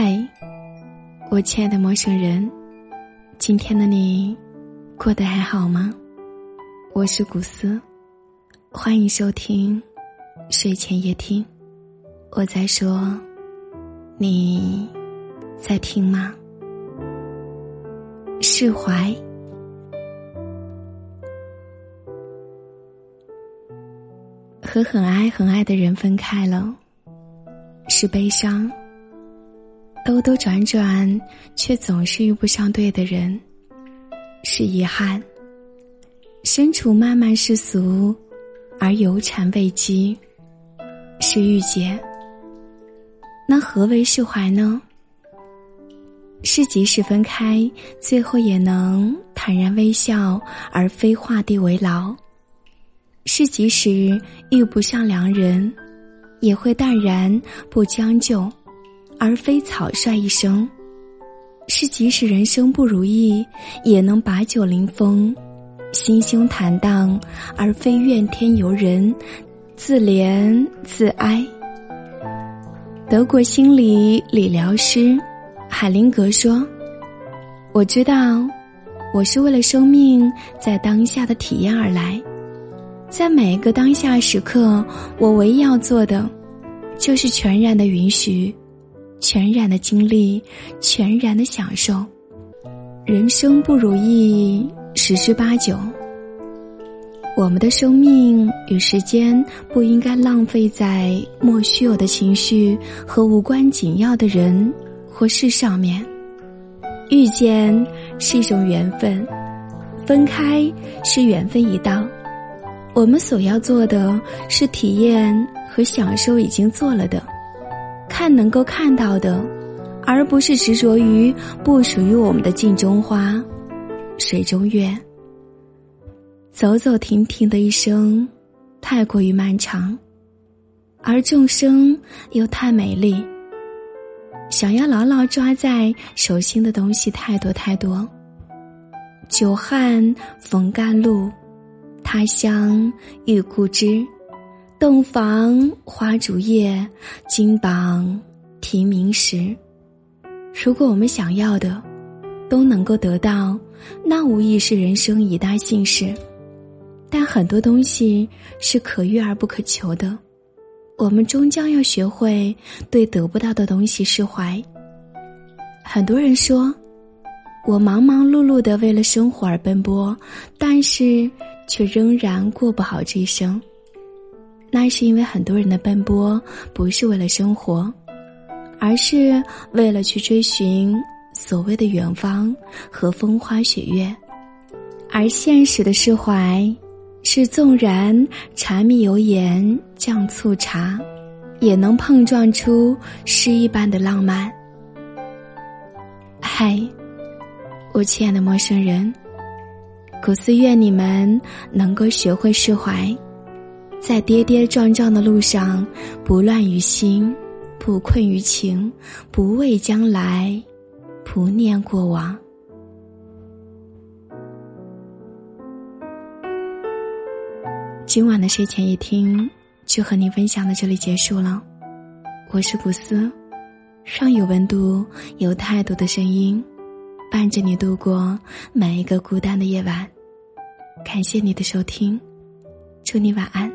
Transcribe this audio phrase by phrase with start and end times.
[0.00, 0.16] 嗨，
[1.28, 2.48] 我亲爱的陌生人，
[3.36, 4.38] 今天的你
[4.96, 5.92] 过得还好吗？
[6.92, 7.80] 我是古斯，
[8.70, 9.82] 欢迎收听
[10.50, 11.44] 睡前夜听。
[12.30, 13.12] 我在说，
[14.18, 14.88] 你
[15.56, 16.32] 在听吗？
[18.40, 19.12] 释怀，
[24.62, 26.72] 和很爱很爱的人分开了，
[27.88, 28.70] 是悲伤。
[30.08, 31.20] 兜兜转转，
[31.54, 33.38] 却总是遇不上对的人，
[34.42, 35.22] 是遗憾。
[36.44, 38.16] 身处漫漫世俗，
[38.80, 40.16] 而有产未积，
[41.20, 42.00] 是郁结。
[43.46, 44.80] 那何为释怀呢？
[46.42, 47.70] 是即使分开，
[48.00, 50.40] 最后也能坦然微笑，
[50.72, 52.16] 而非画地为牢；
[53.26, 54.18] 是即使
[54.50, 55.70] 遇不上良人，
[56.40, 57.30] 也会淡然
[57.68, 58.50] 不将就。
[59.18, 60.68] 而非草率一生，
[61.66, 63.44] 是即使人生不如意，
[63.84, 65.34] 也能把酒临风，
[65.92, 67.20] 心胸坦荡，
[67.56, 69.14] 而非怨天尤人，
[69.76, 71.44] 自怜自哀。
[73.10, 75.18] 德国心理理疗师
[75.68, 76.64] 海灵格说
[77.72, 78.46] ：“我知道，
[79.12, 82.20] 我是为了生命在当下的体验而来，
[83.08, 84.84] 在每一个当下时刻，
[85.18, 86.28] 我唯一要做的，
[86.98, 88.54] 就是全然的允许。”
[89.20, 90.42] 全然的经历，
[90.80, 92.04] 全然的享受。
[93.04, 95.78] 人生不如意十之八九。
[97.36, 104.74] 我们的生命与时间不应该浪费在莫须有的情绪和无关紧要的人
[105.08, 106.04] 或事上面。
[107.10, 107.86] 遇见
[108.18, 109.26] 是一种缘分，
[110.04, 110.70] 分开
[111.04, 112.04] 是缘分一道。
[112.92, 117.22] 我们所要做的是体验和享受已经做了的。
[118.18, 119.40] 看能够看到的，
[120.04, 123.40] 而不是执着于不属于我们的镜中花、
[124.18, 124.92] 水中月。
[126.50, 128.28] 走走停停的一生，
[128.80, 129.96] 太过于漫长，
[131.00, 131.96] 而众生
[132.32, 133.24] 又太美丽。
[134.50, 138.04] 想要牢牢抓在手心的东西太多太多。
[139.28, 141.30] 久旱逢甘露，
[142.02, 142.92] 他乡
[143.26, 144.04] 遇故知。
[144.78, 146.86] 洞房花烛夜，
[147.28, 148.20] 金榜
[148.60, 149.54] 题名时。
[150.64, 151.82] 如果我们想要的
[152.48, 153.58] 都能够得到，
[154.04, 156.14] 那无疑是人生一大幸事。
[157.10, 158.28] 但很多东西
[158.60, 160.16] 是可遇而不可求的，
[160.96, 162.54] 我们终将要学会
[162.88, 164.62] 对得不到的东西释怀。
[165.82, 166.72] 很多人说，
[167.66, 170.16] 我忙忙碌碌的为了生活而奔波，
[170.56, 171.28] 但是
[171.66, 173.60] 却仍然过不好这一生。
[174.70, 176.40] 那是因为很多人的奔波
[176.74, 177.92] 不是为了生活，
[178.78, 179.42] 而是
[179.72, 180.94] 为了去追寻
[181.32, 182.54] 所谓的远方
[182.90, 184.14] 和风花雪月，
[185.10, 186.62] 而现实的释怀，
[187.22, 190.98] 是纵然柴米油盐酱醋茶，
[191.60, 194.52] 也能碰撞出诗一般的浪漫。
[196.40, 196.78] 嗨，
[197.94, 199.12] 我亲爱的陌生人，
[200.22, 201.40] 古寺愿你们
[201.72, 203.16] 能够学会释怀。
[204.08, 205.86] 在跌跌撞撞的路上，
[206.24, 207.36] 不乱于心，
[207.78, 208.90] 不困于情，
[209.30, 210.58] 不畏将来，
[211.26, 212.34] 不念过往。
[218.06, 219.46] 今晚的睡前一听
[219.84, 221.62] 就和您分享到这里结束了。
[222.50, 223.30] 我是古斯，
[224.06, 225.04] 让有温度、
[225.36, 226.64] 有态度的声音，
[227.30, 228.38] 伴着你度过
[228.72, 230.08] 每一个孤单的夜晚。
[231.04, 232.18] 感谢你的收听，
[233.04, 233.70] 祝你晚安。